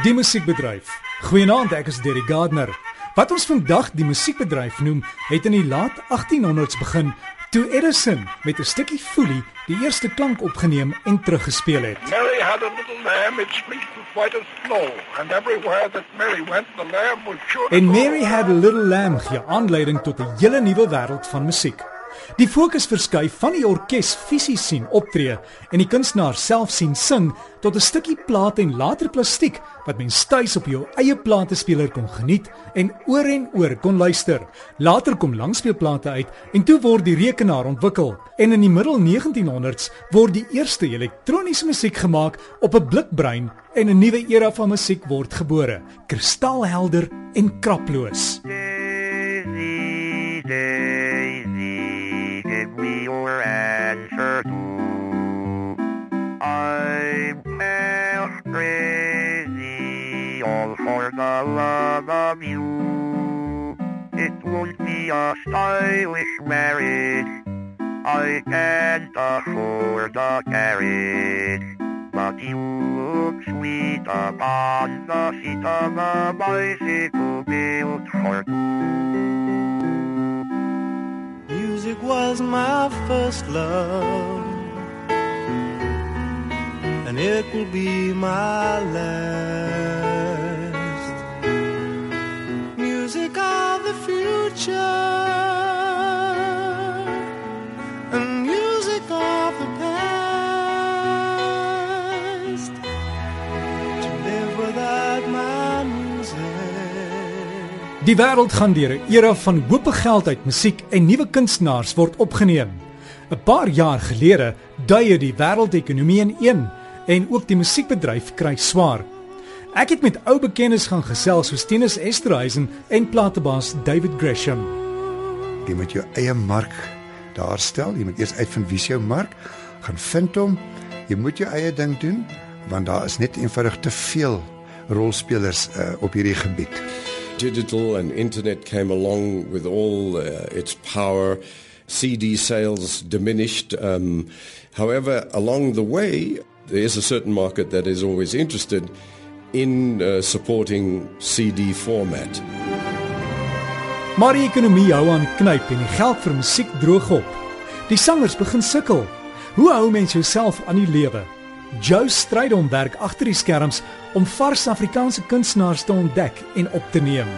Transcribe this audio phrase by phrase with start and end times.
[0.00, 0.88] Die musiekbedryf.
[1.28, 2.70] Goeienaand, ek is Derry Gardner.
[3.12, 7.10] Wat ons vandag die musiekbedryf noem, het in die laat 1800s begin
[7.52, 12.00] toe Edison met 'n stukkie folie die eerste klank opgeneem en teruggespeel het.
[12.08, 14.88] Mary had a little lamb, its fleece was white as snow,
[15.20, 17.90] and everywhere that Mary went, the lamb was sure En.
[17.90, 21.80] Mary Had a Little Lamb gee aanleiding tot 'n hele nuwe wêreld van musiek.
[22.38, 25.36] Die fokus verskuif van die orkes fisies sien optree
[25.70, 27.30] en die kunstenaar self sien sing
[27.62, 32.08] tot 'n stukkie plaat en later plastiek wat mens tuis op jou eie platespeler kon
[32.08, 34.40] geniet en oor en oor kon luister.
[34.78, 39.90] Later kom langspeelplate uit en toe word die rekenaar ontwikkel en in die middel 1900s
[40.10, 45.04] word die eerste elektroniese musiek gemaak op 'n blikbrein en 'n nuwe era van musiek
[45.08, 48.40] word gebore, kristalhelder en kraploos.
[65.12, 67.26] A stylish marriage.
[68.04, 71.76] I can't afford a carriage.
[72.12, 78.52] But you look sweet upon the seat of a bicycle built for two.
[81.54, 84.46] Music was my first love,
[87.06, 89.92] and it will be my last.
[92.78, 93.36] Music
[108.02, 112.16] Die wêreld gaan deur 'n era van hoop geld uit musiek en nuwe kunstenaars word
[112.16, 112.70] opgeneem.
[113.30, 114.54] 'n Paar jaar gelede
[114.86, 116.68] duie die wêreldekonomie in een
[117.06, 119.11] en ook die musiekbedryf kry swaar.
[119.72, 124.60] Ek het met ou bekennes gaan gesels soos Tinus Esterhuizen en platebaas David Gresham.
[125.64, 126.74] Jy moet jou eie mark
[127.38, 127.94] daar stel.
[127.96, 129.32] Jy moet eers uitvind wie se jou mark,
[129.86, 130.58] gaan vind hom.
[131.08, 132.20] Jy moet jou eie ding doen
[132.68, 134.36] want daar is net eenvoudig te veel
[134.92, 136.82] rolspelers uh, op hierdie gebied.
[137.42, 141.38] digital and internet came along with all uh, its power.
[141.86, 143.74] CD sales diminished.
[143.80, 144.28] Um,
[144.74, 146.38] however, along the way,
[146.68, 148.88] there is a certain market that is always interested
[149.52, 152.42] in uh, supporting CD format.
[154.16, 157.38] Maar die ekonomie hou aan knyp en die geld vir musiek droog op.
[157.88, 159.06] Die sangers begin sukkel.
[159.54, 161.24] Hoe hou mens jouself aan die lewe?
[161.80, 163.80] Joe Strydom werk agter die skerms
[164.16, 167.28] om vars Afrikaanse kunstenaars te ontdek en op te neem.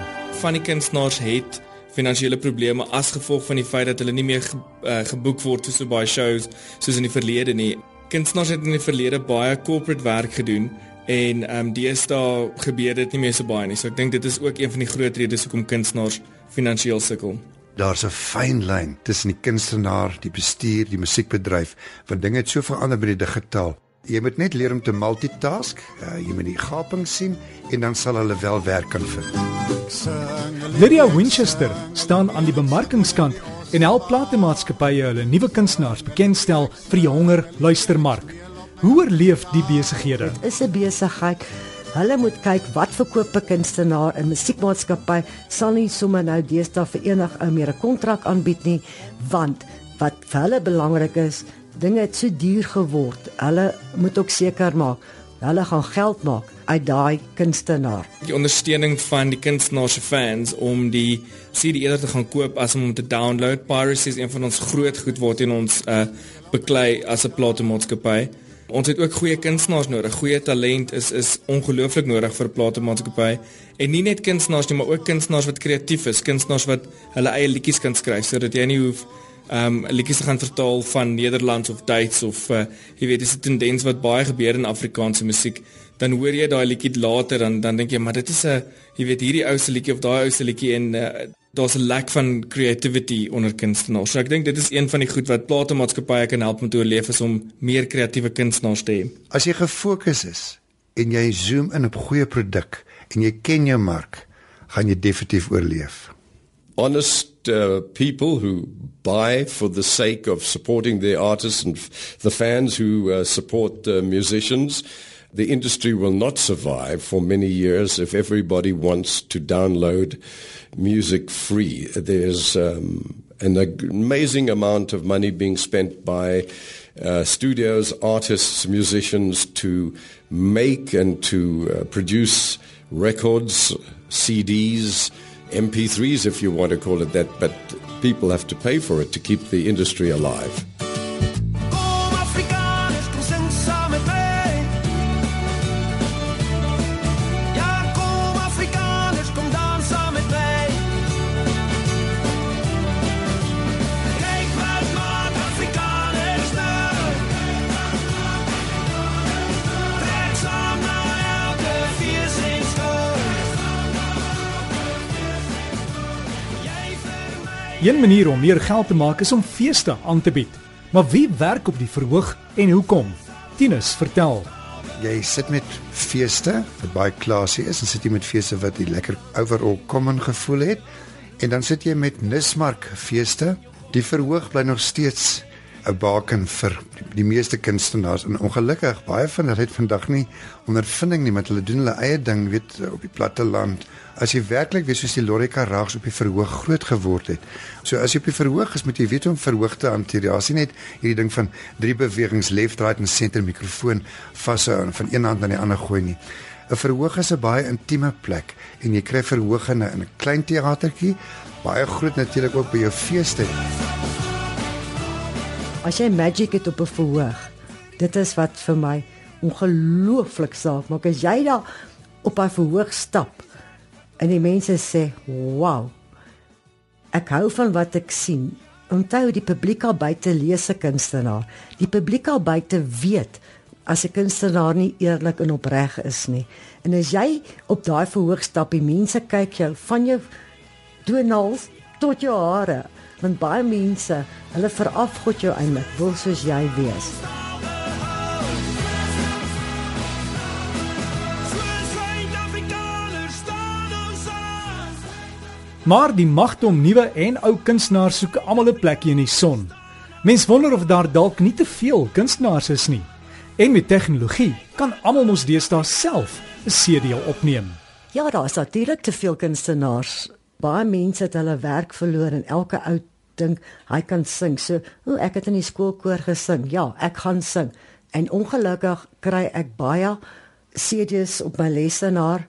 [0.45, 1.61] van die kunstenaars het
[1.95, 5.69] finansiële probleme as gevolg van die feit dat hulle nie meer ge, uh, geboek word
[5.69, 6.49] vir so baie shows
[6.79, 7.77] soos in die verlede nie.
[8.13, 10.69] Kunstenaars het in die verlede baie corporate werk gedoen
[11.07, 13.77] en ehm um, deesdae gebeur dit nie meer so baie nie.
[13.77, 16.21] So ek dink dit is ook een van die groot redes hoekom kunstenaars
[16.55, 17.39] finansiëel sukkel.
[17.77, 21.77] Daar's 'n fyn lyn tussen die kunstenaar, die bestuur, die musiekbedryf,
[22.07, 23.77] want dinge het so verander met die digitaal.
[24.07, 25.81] Jy moet net leer om te multitask.
[26.03, 27.37] Uh, jy moet die gaping sien
[27.71, 29.33] en dan sal hulle wel werk kan vind.
[30.79, 33.35] Lydia Winchester staan aan die bemarkingskant
[33.73, 38.44] en help platemaatskappye hulle nuwe kunstenaars bekendstel vir die honger luistermark.
[38.85, 40.27] Hoe oorleef die besighede?
[40.43, 41.45] is 'n besigheid.
[41.95, 47.01] Hulle moet kyk wat verkoop 'n kunstenaar in musiekmaatskappy sal nie sommer nou deesdae vir
[47.03, 48.81] enig ou meer 'n kontrak aanbied nie,
[49.31, 49.65] want
[49.99, 51.45] wat vir hulle belangrik is,
[51.79, 53.31] dinge het so duur geword.
[53.37, 54.99] Hulle moet ook seker maak
[55.45, 58.07] hulle gaan geld maak uit daai kunstenaar.
[58.27, 62.75] Die ondersteuning van die kunstenaar se fans om die CD eerder te gaan koop as
[62.75, 63.67] om hom te download.
[63.67, 66.07] Piracy is een van ons groot goed wat in ons uh
[66.51, 68.29] beklei as 'n platemaatskappy.
[68.73, 70.15] Ons het ook goeie kunstenaars nodig.
[70.15, 73.39] Goeie talent is is ongelooflik nodig vir 'n platemaatskappy.
[73.77, 77.49] En nie net kunstenaars nie, maar ook kunstenaars wat kreatief is, kunstenaars wat hulle eie
[77.49, 79.05] liedjies kan skryf sodat jy nie hoef
[79.53, 82.65] um liedjies te gaan vertaal van Nederlands of Duits of uh,
[82.97, 85.61] jy weet dis 'n tendens wat baie gebeur in Afrikaanse musiek.
[85.99, 88.63] Dan hoor jy daai liedjie later dan dan dink jy maar dit is 'n
[88.97, 91.11] jy weet hierdie ou se liedjie of daai ou se liedjie en uh,
[91.55, 94.11] daar's 'n lack van creativity onder kunstenaars.
[94.11, 96.79] So ek dink dit is een van die goed wat platemaatskappye kan help om te
[96.79, 99.11] oorleef is om meer kreatiewe kunstenaars te hê.
[99.29, 100.61] As jy gefokus is
[100.95, 102.85] en jy zoom in op goeie produk
[103.15, 104.27] en jy ken jou mark,
[104.67, 106.15] gaan jy definitief oorleef.
[106.77, 108.67] honest uh, people who
[109.03, 111.77] buy for the sake of supporting their artists and
[112.21, 114.83] the fans who uh, support uh, musicians.
[115.35, 120.23] The industry will not survive for many years if everybody wants to download
[120.77, 121.89] music free.
[121.89, 126.47] There's um, an amazing amount of money being spent by
[127.03, 129.93] uh, studios, artists, musicians to
[130.31, 132.59] make and to uh, produce
[132.93, 133.77] records,
[134.11, 135.11] CDs,
[135.51, 137.53] MP3s, if you want to call it that, but
[138.03, 140.65] people have to pay for it to keep the industry alive.
[167.85, 170.49] Een manier om meer geld te maak is om feeste aan te bied.
[170.91, 173.11] Maar wie werk op die verhoog en hoekom?
[173.59, 174.41] Tinus, vertel.
[175.03, 178.87] Jy sit met feeste wat baie klasie is en sit jy met feeste wat jy
[178.89, 180.81] lekker overall common gevoel het
[181.45, 183.53] en dan sit jy met Nismark feeste.
[183.93, 185.43] Die verhoog bly nog steeds
[185.85, 186.79] 'n baken vir
[187.15, 190.27] die meeste kunstenaars en ongelukkig baie van hulle het vandag nie
[190.71, 193.85] ondervinding nie met hulle doen hulle eie ding weet op die platte land.
[194.17, 197.45] As jy werklik weet soos die Lorika Rags op die verhoog groot geword het.
[197.83, 200.25] So as jy op die verhoog is, moet jy weet hoe om verhoog te hanteer.
[200.31, 200.73] Daar's nie net
[201.03, 201.51] hierdie ding van
[201.83, 204.03] drie bewegings left, right en center mikrofoon
[204.33, 206.17] vashou en van een hand na die ander gooi nie.
[206.71, 210.09] 'n Verhoog is 'n baie intieme plek en jy kry verhoog in 'n in 'n
[210.17, 211.17] klein teatertjie,
[211.63, 213.45] baie groot natuurlik ook by jou feeste.
[215.85, 217.41] As jy magic het op 'n verhoog,
[217.99, 219.05] dit is wat vir my
[219.45, 221.07] ongelooflik saak maak.
[221.07, 221.61] As jy daar
[222.23, 223.45] op 'n verhoog stap
[224.17, 225.91] en die mense sê, "Wow.
[227.13, 228.57] Ek hou van wat ek sien."
[228.91, 231.47] Onthou die publiek al buite lees 'n kunstenaar.
[231.79, 233.41] Die publiek al buite weet
[233.85, 236.47] as 'n kunstenaar nie eerlik en opreg is nie.
[236.83, 240.21] En as jy op daai verhoog stap, die mense kyk jou van jou
[241.05, 242.85] toenals tot jou hare
[243.21, 247.11] want baie mense hulle verafgod jou eintlik wil soos jy wees.
[255.85, 259.71] Maar die magte om nuwe en ou kunstenaars soek almal 'n plekjie in die son.
[260.23, 263.03] Mens wonder of daar dalk nie te veel kunstenaars is nie.
[263.57, 267.73] En met tegnologie kan almal mos deesdae self 'n CD opneem.
[268.13, 270.29] ja daar is natuurlik te veel kunstenaars
[270.65, 272.99] baie mense het hulle werk verloor en elke ou
[273.41, 274.59] dink hy kan sing.
[274.61, 276.69] So o ek het in die skoolkoor gesing.
[276.73, 277.73] Ja ek gaan sing.
[278.15, 280.17] En ongelukkig kry ek baie
[280.75, 282.47] CD's op my lesenaar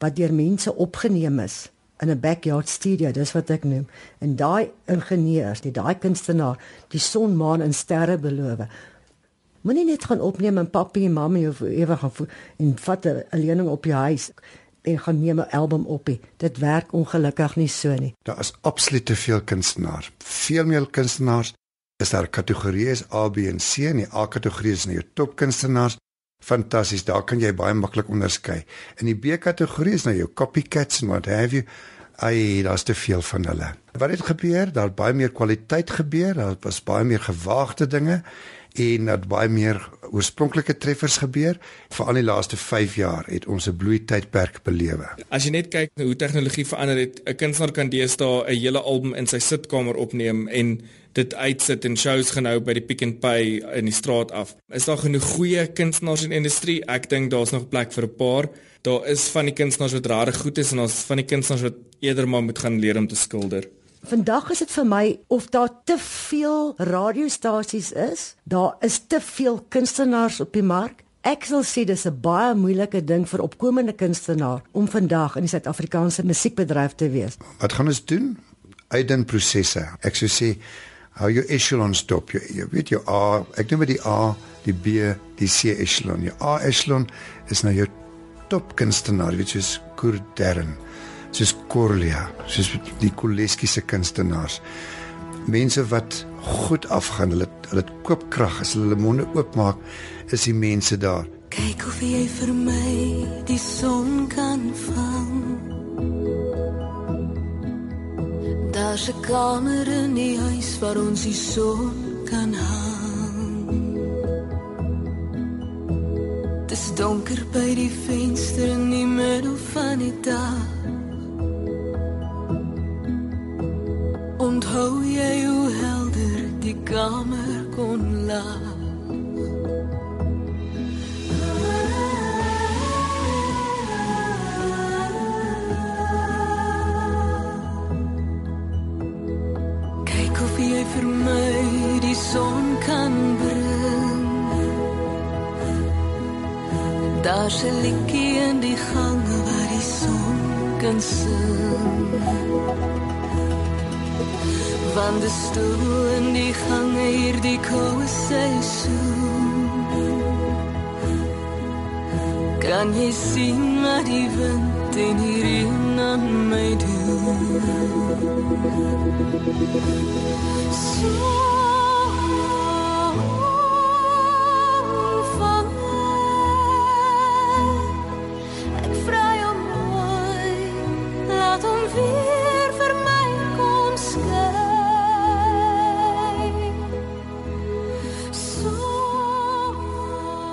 [0.00, 1.68] wat deur mense opgeneem is
[2.00, 3.86] in 'n backyard studio dis wat ek noem.
[4.18, 6.58] En daai ingenieurs die daai kunstenaar
[6.88, 8.58] die son maan en sterre beloof.
[9.60, 12.26] Moenie net gaan opneem en papi en mamma of ewe gaan vo-
[12.56, 14.30] en vat 'n lening op jou huis
[14.82, 16.06] en gaan neem 'n album op.
[16.06, 16.20] nie.
[16.36, 18.14] Dit werk ongelukkig nie so nie.
[18.22, 20.10] Daar is absoluut te veel kunstenaars.
[20.18, 21.54] Veel meer kunstenaars
[21.96, 25.06] is daar kategorieë is A, B en C en die A kategorie is nou jou
[25.14, 25.96] top kunstenaars.
[26.40, 28.64] Fantasties, daar kan jy baie maklik onderskei.
[28.96, 31.64] In die B kategorie is nou jou copycats en what have you.
[32.16, 33.74] Ai, daar's te veel van hulle.
[33.92, 34.72] Wat het gebeur?
[34.72, 36.34] Daar baie meer kwaliteit gebeur.
[36.34, 38.22] Daar was baie meer gewaagde dinge
[38.74, 39.80] en dat baie meer
[40.10, 41.58] oorspronklike treffers gebeur.
[41.88, 45.08] Veral in die laaste 5 jaar het ons 'n bloeitydperk belewe.
[45.28, 49.14] As jy net kyk hoe tegnologie verander het, 'n kunstenaar kan deesdae 'n hele album
[49.14, 50.80] in sy sitkamer opneem en
[51.12, 54.54] dit uitsit en shows gaan hou by die Pick n Pay in die straat af.
[54.72, 56.84] Is daar genoeg goeie kunstenaars in die industrie?
[56.86, 58.48] Ek dink daar's nog plek vir 'n paar.
[58.82, 61.78] Daar is van die kunstenaars wat regtig goed is en daar's van die kunstenaars wat
[62.00, 63.68] eerder maar moet gaan leer om te skilder.
[64.00, 69.60] Vandag is dit vir my of daar te veel radiostasies is, daar is te veel
[69.68, 71.02] kunstenaars op die mark.
[71.20, 75.50] Ek sal sê dis 'n baie moeilike ding vir opkomende kunstenaar om vandag in die
[75.52, 77.36] Suid-Afrikaanse musiekbedryf te wees.
[77.58, 78.38] Wat gaan ons doen?
[78.88, 79.88] Uitdin prosesse.
[80.00, 80.56] Ek sou sê
[81.12, 82.30] hou jou echelons dop.
[82.30, 86.22] Jy, jy weet jou A, ek noem dit die A, die B, die C echelon.
[86.22, 87.06] Jou A echelon
[87.50, 87.86] is nou jou
[88.48, 90.76] top kunstenaar, weet jy, soos Kurdern,
[91.32, 94.60] soos Corlia, soos die Koleski se kunstenaars.
[95.46, 99.78] Mense wat goed afgaan, hulle hulle koopkrag as hulle hulle monde oopmaak,
[100.34, 101.28] is die mense daar.
[101.50, 102.94] Kyk of jy vir my
[103.48, 105.38] die son kan vang.
[108.74, 111.92] Daar's 'n kamer in die huis waar ons die son
[112.30, 113.00] kan hang.
[116.66, 120.79] Dis donker by die venster in die middel van die dag.
[155.00, 159.78] Van die stoel in die gange hier die koue seisoen.
[162.60, 165.64] Kan jy sien wat die wind in hierdie
[166.08, 167.64] aan my doen?
[170.82, 171.59] Song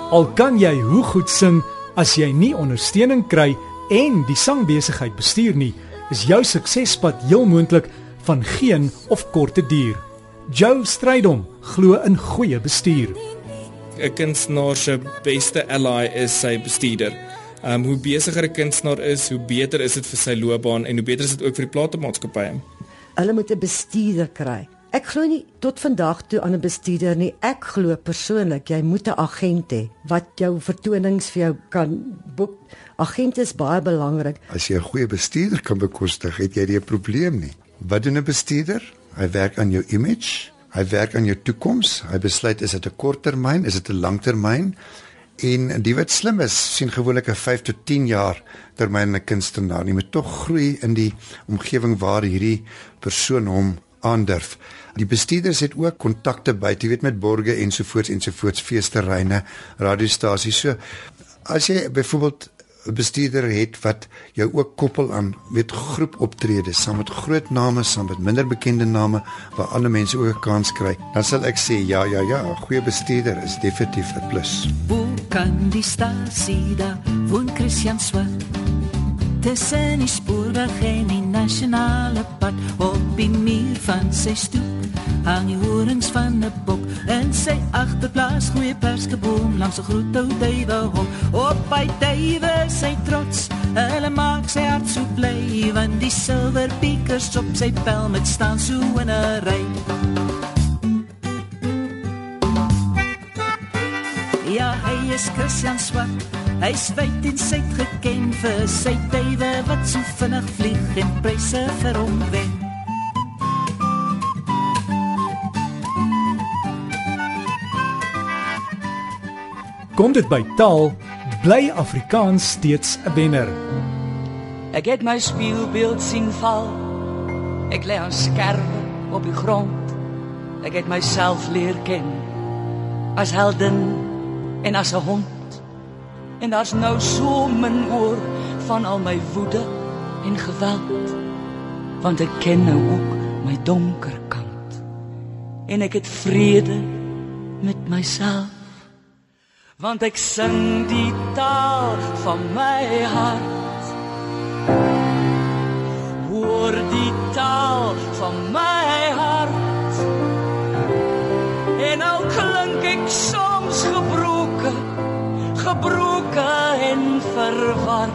[0.08, 1.58] Al kan jy hoe goed sing
[2.00, 3.50] as jy nie ondersteuning kry
[3.92, 5.74] en die sangbesigheid bestuur nie,
[6.08, 7.90] is jou suksespad heel moontlik
[8.24, 9.98] van geen of korte duur.
[10.48, 11.42] Joe Strydom
[11.74, 13.12] glo in goeie bestuur.
[13.98, 17.12] 'n Kunstenaar se beste ally is sy bestuurder.
[17.62, 21.04] Um hoe besigger 'n kunstenaar is, hoe beter is dit vir sy loopbaan en hoe
[21.04, 22.60] beter is dit ook vir die platemaatskappye.
[23.14, 24.68] Hulle moet 'n bestuurder kry.
[24.88, 27.34] Ek glo nie tot vandag toe aan 'n bestuurder nie.
[27.44, 32.56] Ek glo persoonlik jy moet 'n agent hê wat jou vertonings vir jou kan boek.
[32.96, 34.36] Agent is baie belangrik.
[34.48, 37.52] As jy 'n goeie bestuurder kan bekostig, het jy nie 'n probleem nie.
[37.86, 38.82] Wat doen 'n bestuurder?
[39.14, 42.02] Hy werk aan jou image, hy werk aan jou toekoms.
[42.10, 44.74] Hy besluit is dit 'n korttermyn, is dit 'n langtermyn?
[45.36, 48.42] En die wat slim is, sien gewoonlik 'n 5 tot 10 jaar
[48.74, 49.86] termyn 'n kunstenaar.
[49.86, 51.14] Jy moet tog groei in die
[51.46, 52.64] omgewing waar hierdie
[53.00, 54.56] persoon hom aandurf.
[54.98, 59.42] Die bestuurders het ook kontakte by, jy weet met borge ensovoorts ensovoorts feesterreine,
[59.78, 60.58] radiostasies.
[60.58, 60.76] So
[61.48, 62.50] as jy byvoorbeeld
[62.88, 68.06] 'n bestuurder het wat jou ook koppel aan weet groepoptredes saam met groot name, saam
[68.06, 69.22] met minder bekende name
[69.56, 72.56] waar ander mense ook 'n kans kry, dan sal ek sê ja, ja, ja, 'n
[72.56, 74.68] goeie bestuurder is definitief 'n plus.
[74.88, 78.44] Hoe kan die stasie daar woon Christian Swart?
[79.40, 81.17] Tussen die spoorweg en die
[81.48, 82.52] nasionale pad.
[82.76, 84.76] Op die muur van sy stoep
[85.24, 86.80] hang die horings van 'n bok.
[87.06, 93.48] En sy agterplaas goeie perskeboom langs 'n groot ou duiwehok op by duiwe sy trots
[93.74, 98.58] hulle maak sy hart so bly want die silwer piekers op sy pel met staan
[98.58, 99.64] so in 'n ry
[104.48, 106.37] Ja, hy is Christian Swart.
[106.58, 111.98] Hy's wyd en suid geken vir sy duwe wat so vinnig vlieg en pryse vir
[112.00, 112.50] hom wen.
[119.94, 120.90] Kom dit by taal,
[121.46, 123.54] bly Afrikaans steeds 'n wenner.
[124.74, 126.66] Ek het my spieelbeeld sien val.
[127.70, 128.82] Ek lê aan skerwe
[129.14, 129.94] op die grond.
[130.66, 132.06] Ek het myself leer ken
[133.14, 133.94] as heldin
[134.62, 135.37] en as 'n hond.
[136.38, 138.16] En daar's nou so min oor
[138.66, 139.64] van al my woede
[140.24, 141.14] en geweld.
[142.00, 143.10] Want ek ken nou ook
[143.44, 144.82] my donker kant.
[145.66, 146.78] En ek het vrede
[147.60, 148.54] met myself.
[149.78, 153.67] Want ek sing die taal van my hart.
[167.48, 168.12] Verward.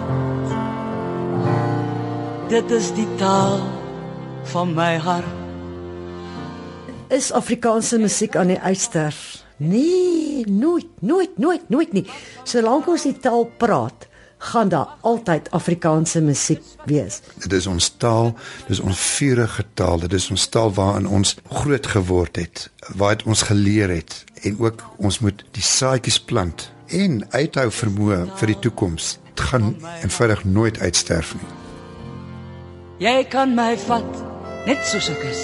[2.50, 3.62] Dit is die taal
[4.54, 5.42] van my hart.
[7.14, 9.44] Is Afrikaanse musiek aan die uitsterf?
[9.58, 12.06] Nee, nooit, nooit, nooit, nooit nie.
[12.44, 14.08] Solank ons die taal praat,
[14.44, 17.22] gaan daar altyd Afrikaanse musiek wees.
[17.46, 18.34] Dit is ons taal,
[18.68, 23.26] dis ons vurige taal, dit is ons taal waarin ons groot geword het, waar dit
[23.30, 28.60] ons geleer het en ook ons moet die saadjies plant en uithou vermoë vir die
[28.60, 29.18] toekoms.
[29.34, 31.50] Dit gaan eenvoudig nooit uitsterf nie.
[33.04, 34.22] Jy kan my vat
[34.68, 35.42] net soos ek is.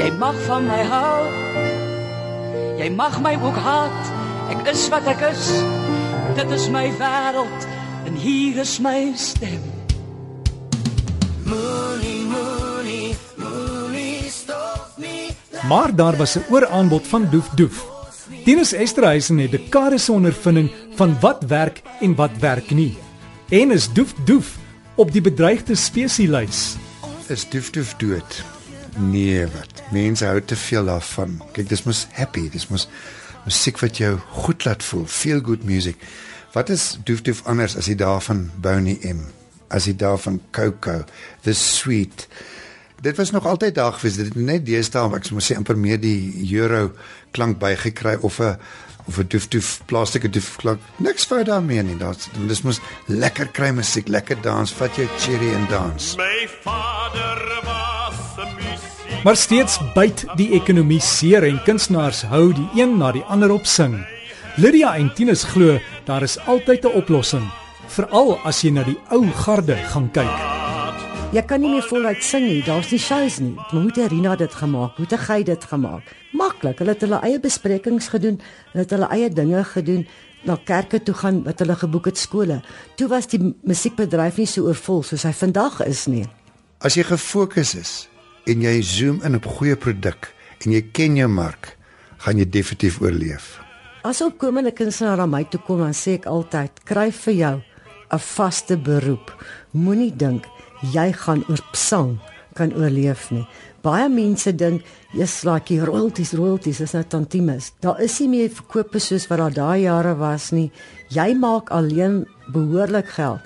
[0.00, 1.26] Jy mag van my hou.
[2.80, 4.12] Jy mag my ook haat.
[4.54, 5.50] Ek is wat ek is.
[6.38, 7.68] Dit is my wêreld
[8.08, 9.60] en hier is my stem.
[11.44, 15.30] Moenie, moenie, moenie stop nie.
[15.68, 17.99] Maar daar was 'n ooraanbod van doef doef.
[18.44, 22.96] Tinus Esterhuizen het dekades se ondervinding van wat werk en wat werk nie.
[23.48, 24.56] En is doef doef
[24.94, 26.76] op die bedreigde spesieslys.
[27.26, 28.44] Is doef doef dood?
[28.96, 29.82] Nee, wat?
[29.90, 31.40] Mense hou te veel daarvan.
[31.52, 32.88] Kyk, dis mos happy, dis mos
[33.46, 35.98] musiek wat jou goed laat voel, feel good music.
[36.54, 39.26] Wat is doef doef anders as die daarvan Boney M?
[39.70, 41.04] As die daarvan Coco,
[41.42, 42.26] The Sweet.
[43.00, 44.16] Dit was nog altyd daar gewees.
[44.16, 46.90] Dit het net deesdae, ek moet sê amper meer die euro
[47.32, 48.56] klank bygekry of 'n
[49.08, 50.80] of 'n doef doef plastieke doef klank.
[50.96, 51.96] Niks fout daarmee nie.
[51.96, 56.16] Daar's dis mos lekker kry musiek, lekker dans, vat jou cherry en dans.
[56.16, 59.24] My vader was 'n musiek.
[59.24, 63.66] Maar steeds byt die ekonomie seer en kunstenaars hou die een na die ander op
[63.66, 64.06] sing.
[64.56, 67.50] Lydia en Tinus glo daar is altyd 'n oplossing,
[67.86, 70.49] veral as jy na die ou garde gaan kyk.
[71.30, 72.62] Jy kan nie meer voluit sing nie.
[72.66, 73.52] Daar's nie shows nie.
[73.70, 74.96] Hoe het Irina dit gemaak?
[74.98, 76.08] Hoe het hy dit gemaak?
[76.34, 76.80] Maklik.
[76.82, 78.40] Hulle het hulle eie besprekings gedoen.
[78.72, 80.02] Hulle het hulle eie dinge gedoen.
[80.42, 82.58] Na kerke toe gaan wat hulle geboek het skole.
[82.98, 86.26] Toe was die musiekbedryf nie so oorvol soos hy vandag is nie.
[86.82, 87.94] As jy gefokus is
[88.50, 90.32] en jy zoom in op goeie produk
[90.66, 91.76] en jy ken jou mark,
[92.26, 93.60] gaan jy definitief oorleef.
[94.02, 97.56] As opkomende kunstenaar na my toe kom, dan sê ek altyd: "Kry vir jou
[98.10, 99.30] 'n vaste beroep.
[99.70, 100.44] Moenie dink
[100.82, 102.18] jy gaan oor sang
[102.54, 103.46] kan oorleef nie.
[103.84, 104.84] Baie mense dink
[105.16, 107.72] jy's like die royalties, royalties is nou tantimes.
[107.80, 110.70] Daar is nie meer verkope soos wat daar daai jare was nie.
[111.08, 113.40] Jy maak alleen behoorlik geld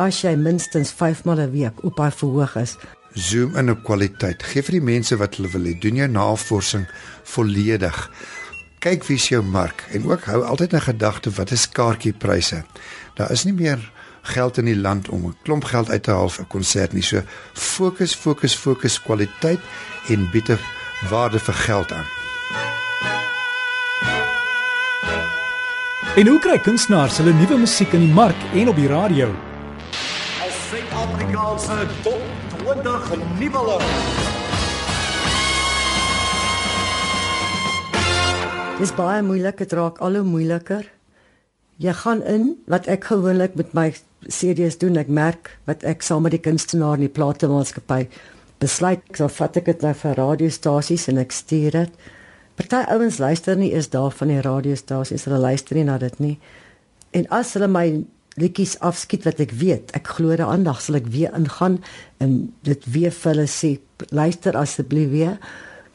[0.00, 2.76] as jy minstens 5 maal 'n week op hy verhoog is.
[3.14, 4.42] Zoom in op kwaliteit.
[4.42, 5.78] Geef vir die mense wat hulle wil hê.
[5.78, 6.86] Doen jou navorsing
[7.24, 8.10] volledig.
[8.80, 12.64] Kyk wie's jou mark en ook hou altyd 'n gedagte wat is kaartjiepryse.
[13.16, 13.92] Daar is nie meer
[14.22, 17.02] geld in die land om 'n klomp geld uit te haal vir 'n konsert nie.
[17.02, 17.22] So
[17.52, 19.60] fokus, fokus, fokus kwaliteit
[20.08, 20.58] en bied 'n
[21.10, 22.08] waarde vir geld aan.
[26.16, 29.34] En hoe kry kunstenaars hulle nuwe musiek in die mark en op die radio?
[30.42, 32.22] As Suid-Afrikaanse top
[32.64, 33.78] 20 nuwe
[38.80, 40.86] Dis baie moeilik, dit raak al hoe moeiliker.
[41.80, 43.86] Jy gaan in wat ek gewoonlik met my
[44.28, 48.02] series doen, ek merk wat ek saam met die kunstenaar in die platemaatskappy
[48.60, 51.94] besluit, ek sal vat ek dit nou vir radiostasies en ek stuur dit.
[52.60, 56.34] Party ouens luister nie eens daar van die radiostasies, hulle luister nie na dit nie.
[57.16, 57.86] En as hulle my
[58.36, 61.80] liedjies afskiet wat ek weet, ek glo daaraan, dan sal ek weer ingaan
[62.20, 62.36] en
[62.68, 63.78] dit weer vir hulle sê,
[64.12, 65.40] luister asseblief weer,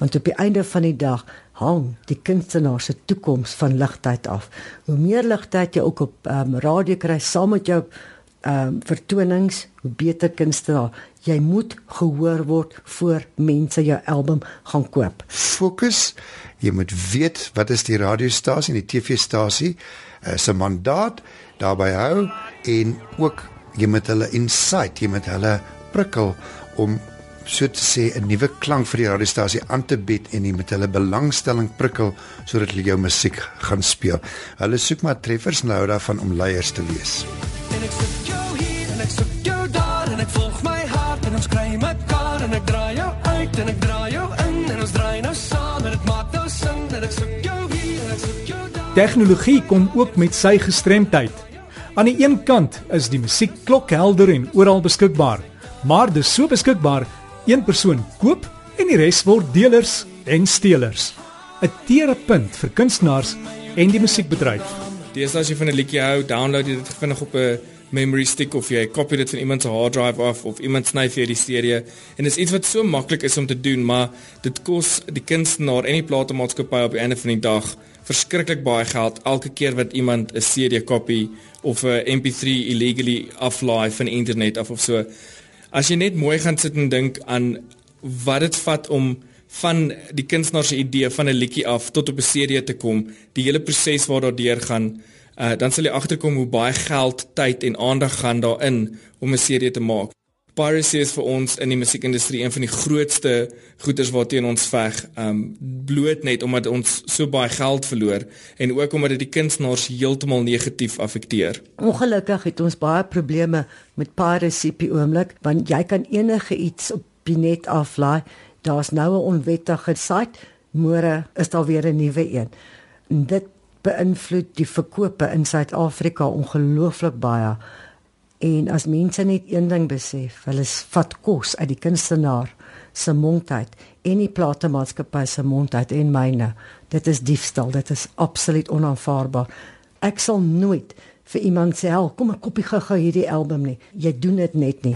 [0.02, 1.22] want op die einde van die dag
[1.60, 4.50] hang die kunstenaar se toekoms van ligtyd af.
[4.90, 7.84] Hoe meer ligtyd jy ook op um, radio kry saam met jou
[8.46, 10.92] ehm um, vertonings, hoe beter kunstenaar.
[11.26, 15.24] Jy moet gehoor word voor mense jou album gaan koop.
[15.28, 16.14] Fokus.
[16.62, 21.24] Jy moet weet wat is die radiostasie en die TV-stasie uh, se mandaat
[21.58, 22.28] daarbey hou
[22.70, 23.42] en ook
[23.80, 25.58] jy moet hulle insight, jy moet hulle
[25.96, 26.36] prikkel
[26.78, 27.00] om
[27.46, 30.70] so te sê 'n nuwe klank vir die radiostasie aan te bied en jy met
[30.70, 32.14] hulle belangstelling prikkel
[32.46, 34.20] sodat hulle jou musiek gaan speel.
[34.58, 37.26] Hulle soek maar treffers nou daarvan om leiers te wees.
[37.76, 41.26] En ek soek jou hier en ek soek jou daar en ek volg my hart
[41.26, 44.82] en ons kry mekaar en ek draai jou uit en ek draai jou in en
[44.82, 48.12] ons draai nou saam en dit maak nou sin en ek soek jou hier en
[48.12, 48.96] ek soek jou daar.
[48.96, 51.32] Tegnologie kom ook met sy gestremdheid.
[51.96, 55.40] Aan die een kant is die musiek klokhelder en oral beskikbaar,
[55.84, 57.06] maar dis so beskikbaar
[57.46, 58.48] een persoon koop
[58.82, 61.14] en die res word delers en stelers.
[61.62, 63.36] 'n Tere punt vir kunstenaars
[63.76, 64.66] en die musiekbedryf.
[65.14, 67.60] Deesdae as jy van 'n liedjie hou, download dit vinnig op 'n
[67.92, 71.10] memory stick of jy copy dit van iemand se hard drive af of iemand sny
[71.10, 71.78] vir die stereo
[72.18, 74.10] en dit is iets wat so maklik is om te doen, maar
[74.42, 78.86] dit kos die kunstenaar en die platemaatskappy op die einde van die dag verskriklik baie
[78.86, 81.30] geld elke keer wat iemand 'n CD copy
[81.62, 85.06] of 'n MP3 illegally aflaai van internet af of so.
[85.76, 87.58] As jy net mooi gaan sit en dink aan
[88.24, 89.10] wat dit vat om
[89.58, 93.12] van die kunstenaar se idee van 'n liedjie af tot op 'n CD te kom,
[93.34, 94.86] die hele proses waar daardeur gaan,
[95.38, 99.44] uh, dan sal jy agterkom hoe baie geld, tyd en aandag gaan daarin om 'n
[99.46, 100.12] CD te maak.
[100.56, 103.32] Piracy is vir ons in die musiekindustrie een van die grootste
[103.84, 105.42] goeders waarteen ons veg, um
[105.90, 108.24] bloot net omdat ons so baie geld verloor
[108.64, 111.60] en ook omdat dit die kunstenaars heeltemal negatief affekteer.
[111.84, 113.66] Ongelukkig het ons baie probleme
[114.00, 118.24] met piracy op die oomblik want jy kan enige iets op die net aflaai.
[118.64, 120.40] Daar's nou 'n onwettige site,
[120.72, 122.50] môre is daar weer 'n nuwe een.
[123.10, 123.44] En dit
[123.82, 127.58] beïnvloed die verkope in Suid-Afrika ongelooflik baie.
[128.44, 132.52] En as mense net een ding besef, hulle vat kos uit die kunstenaar
[132.94, 136.54] se mond uit en die platemaatskappy se mond uit en myne.
[136.92, 139.50] Dit is diefstal, dit is absoluut onaanvaarbaar.
[140.00, 140.94] Ek sal nooit
[141.24, 144.84] vir iemand sê, "Hel, kom 'n koppie gou hierdie album nie." Jy doen dit net
[144.84, 144.96] nie.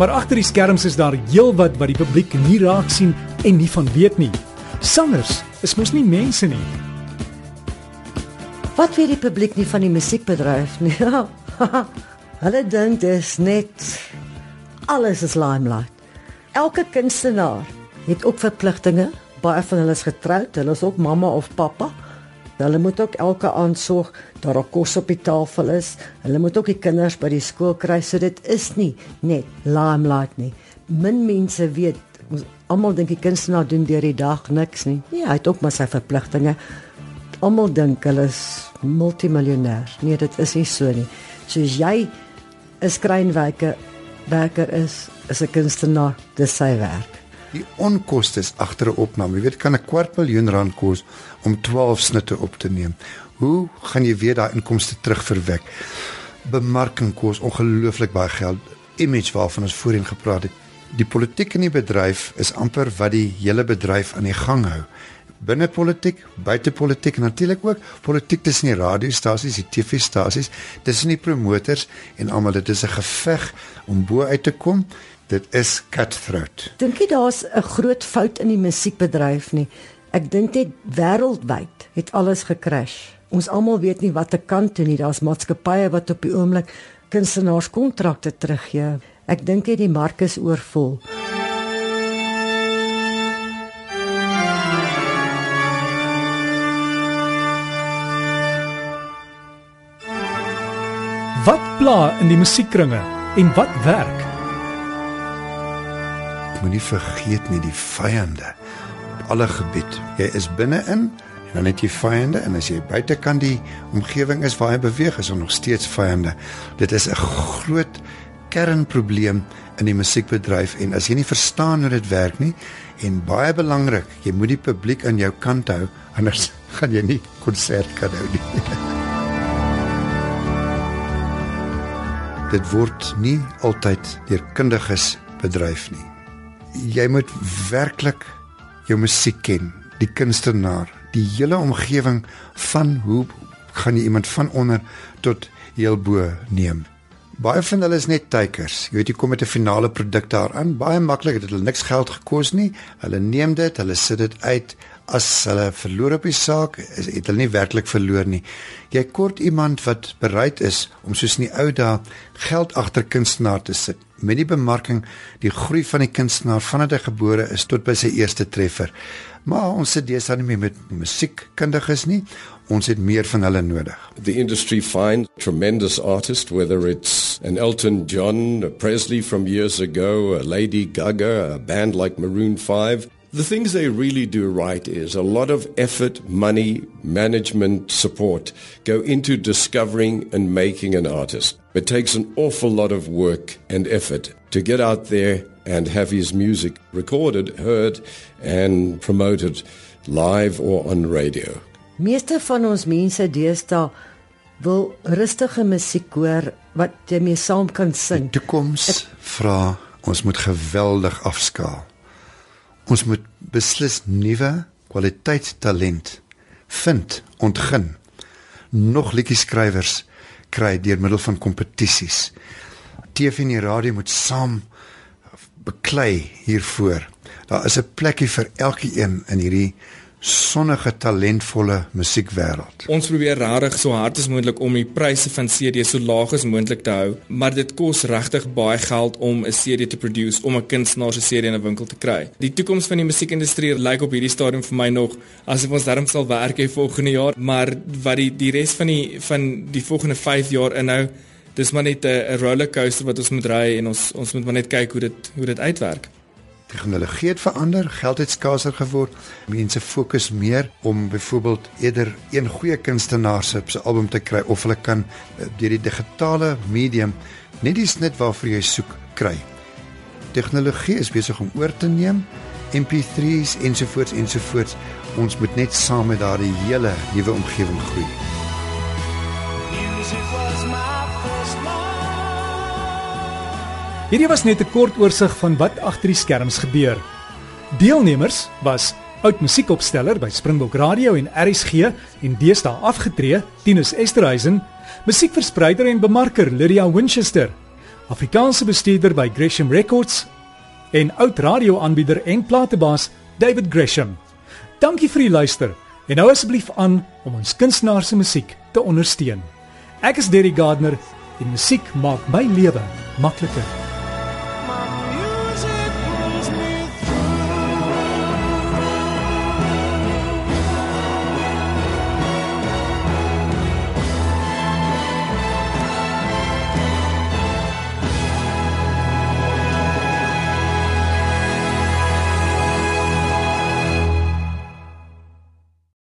[0.00, 3.10] Maar agter die skerms is daar heelwat wat die publiek nie raak sien
[3.44, 4.30] en nie van weet nie.
[4.80, 6.60] Sangers is mos nie mense nie.
[8.78, 10.94] Wat weet die publiek nie van die musiekbedryf nie?
[12.44, 13.90] Hulle dink dis net
[14.88, 15.92] alles is limelight.
[16.56, 17.68] Elke kunstenaar
[18.08, 19.10] het ook verpligtinge.
[19.44, 21.90] Baie van hulle is getroud, hulle is ook mamma of pappa.
[22.64, 25.96] Hulle moet ook elke aand sorg dat daar kos op die tafel is.
[26.22, 28.00] Hulle moet ook die kinders by die skool kry.
[28.00, 30.52] So dit is nie net limelight nie.
[30.86, 31.98] Min mense weet
[32.30, 35.00] ons almal dink die kunstenaar doen deur die dag niks nie.
[35.10, 36.54] Nee, hy het ook maar sy verpligtinge.
[37.40, 38.40] Almal dink hulle is
[38.84, 39.96] multimiljonêr.
[40.06, 41.06] Nee, dit is nie so nie.
[41.50, 42.08] Soos jy
[42.80, 43.76] 'n skrynwerker
[44.30, 47.19] werker is, is 'n kunstenaar, dis sy werk.
[47.50, 51.04] Die onkoste agter 'n opname, jy weet kan 'n kwart miljoen rand kos
[51.42, 52.94] om 12 snitte op te neem.
[53.36, 55.62] Hoe gaan jy weer daai inkomste terugverwek?
[56.50, 58.58] Bemarking kos ongelooflik baie geld.
[58.96, 60.52] Image waarvan ons voorheen gepraat het.
[60.96, 64.82] Die politiek in die bedryf is amper wat die hele bedryf aan die gang hou.
[65.38, 70.50] Binne politiek, buite politiek natuurlik ook politiek tussen die radiostasies, die TV-stasies,
[70.82, 71.86] tussen die promoters
[72.16, 72.52] en almal.
[72.52, 73.54] Dit is 'n geveg
[73.86, 74.86] om bo uit te kom.
[75.30, 76.72] Dit is cutthroat.
[76.82, 79.68] Dink jy daar's 'n groot fout in die musiekbedryf nie?
[80.10, 83.14] Ek dink net wêreldwyd het alles gekrash.
[83.30, 84.96] Ons almal weet nie watter kant toe nie.
[84.96, 86.74] Daar's maatskappye wat op die oomblik
[87.08, 88.98] kunstenaars kontrakte teruggee.
[89.26, 90.98] Ek dink net die mark is oorvol.
[101.44, 103.00] Wat pla in die musiekkringe
[103.36, 104.29] en wat werk?
[106.60, 108.52] Moenie vergeet nie die vyande
[109.14, 110.00] op alle gebied.
[110.20, 113.56] Jy is binne-in en dan het jy vyande en as jy buitekant die
[113.96, 116.34] omgewing is waar jy beweeg is, is nog steeds vyande.
[116.76, 118.00] Dit is 'n groot
[118.50, 119.44] kernprobleem
[119.78, 122.54] in die musiekbedryf en as jy nie verstaan hoe dit werk nie
[123.06, 127.20] en baie belangrik, jy moet die publiek aan jou kant hou anders gaan jy nie
[127.44, 128.40] konsert kan hou nie.
[132.54, 136.09] dit word nie altyd deur kundiges bedryf nie.
[136.74, 137.30] Jy moet
[137.70, 138.22] werklik
[138.86, 142.22] jou musiek ken, die kunstenaar, die hele omgewing
[142.70, 143.24] van hoe
[143.72, 144.80] gaan jy iemand van onder
[145.20, 146.84] tot heel bo neem.
[147.40, 148.90] Baie van hulle is net teikers.
[148.90, 151.82] Jy weet jy kom met 'n finale produk daaraan, baie maklik, dit het hulle niks
[151.82, 152.72] geld gekos nie.
[152.98, 154.76] Hulle neem dit, hulle sit dit uit.
[155.06, 158.42] As hulle verloor op die saak, het hulle nie werklik verloor nie.
[158.90, 162.00] Jy kort iemand wat bereid is om soos in die ou dae
[162.32, 163.96] geld agter kunstenaar te sit.
[164.20, 165.04] Met die bemarking,
[165.40, 168.92] die groei van die kunstenaar vanaf hy gebore is tot by sy eerste treffer.
[169.48, 172.20] Maar ons sit deesdae nie meer met musiekkundiges nie.
[172.70, 173.96] Ons het meer van hulle nodig.
[174.22, 180.36] The industry finds tremendous artists, whether it's an Elton John, a Presley from years ago,
[180.36, 183.08] a Lady Gaga, a band like Maroon 5.
[183.32, 188.50] The things they really do right is a lot of effort, money, management, support
[188.82, 191.56] go into discovering and making an artist.
[191.74, 196.10] It takes an awful lot of work and effort to get out there and have
[196.10, 198.00] his music recorded, heard,
[198.42, 199.62] and promoted
[200.08, 201.60] live or on radio.
[201.98, 203.90] Meeste van ons mense deesdae
[204.64, 208.26] wil rustige musiek hoor wat jy mee saam kan sing.
[208.26, 209.04] Die toekoms
[209.36, 209.76] vra
[210.08, 211.84] ons moet geweldig afskaal.
[212.90, 213.22] Ons moet
[213.54, 214.50] beslis nuwe
[214.90, 216.16] kwaliteitstalent
[216.82, 217.92] vind, ontgin.
[218.70, 220.00] Nog liedjieskrywers
[220.50, 222.32] kry deur middel van kompetisies.
[223.14, 224.58] TV en die radio moet saam
[225.66, 227.06] beklei hiervoor.
[227.46, 229.74] Daar is 'n plekkie vir elkeen in hierdie
[230.20, 232.84] sonnige talentvolle musiekwêreld.
[232.92, 236.44] Ons probeer regtig so hard as moontlik om die pryse van CD so laag as
[236.44, 240.56] moontlik te hou, maar dit kos regtig baie geld om 'n CD te produce om
[240.56, 242.28] 'n kunstenaar se CD in 'n winkel te kry.
[242.38, 246.06] Die toekoms van die musiekindustrie lyk op hierdie stadium vir my nog asof ons darm
[246.06, 247.68] sal werk hê volgende jaar, maar
[248.02, 251.08] wat die die res van die van die volgende 5 jaar inhou,
[251.54, 254.68] dis maar net 'n rollercoaster wat ons moet ry en ons ons moet maar net
[254.68, 256.08] kyk hoe dit hoe dit uitwerk.
[256.70, 259.14] Tegnologie het verander, geld het skaarser geword.
[259.50, 264.76] Mense fokus meer om byvoorbeeld eerder een goeie kunstenaar se album te kry of hulle
[264.76, 265.04] kan
[265.38, 267.14] eh, deur die digitale medium
[267.60, 269.34] net die snit waarvoor jy soek kry.
[270.32, 272.24] Tegnologie is besig om oor te neem.
[272.72, 274.76] MP3s ensovoorts ensovoorts.
[275.18, 278.39] Ons moet net saam met daardie hele nuwe omgewing groei.
[284.10, 286.98] Hierdie was net 'n kort oorsig van wat agter die skerms gebeur.
[287.78, 291.92] Deelnemers was oud musiekopsteller by Springbok Radio en RSG
[292.22, 294.62] en deesdae afgetree Tinus Esterhuizen,
[295.06, 297.50] musiekverspreider en bemarker Lydia Winchester,
[298.08, 300.26] Afrikaanse bestuurder by Gresham Records
[300.92, 304.16] en oud radioaanbieder en platebaas David Gresham.
[304.80, 305.74] Dankie vir die luister
[306.10, 309.44] En nou asseblief aan om ons kunstenaars se musiek te ondersteun.
[310.02, 310.98] Ek is Derry Gardner
[311.38, 312.82] en musiek maak my lewe
[313.22, 313.89] makliker.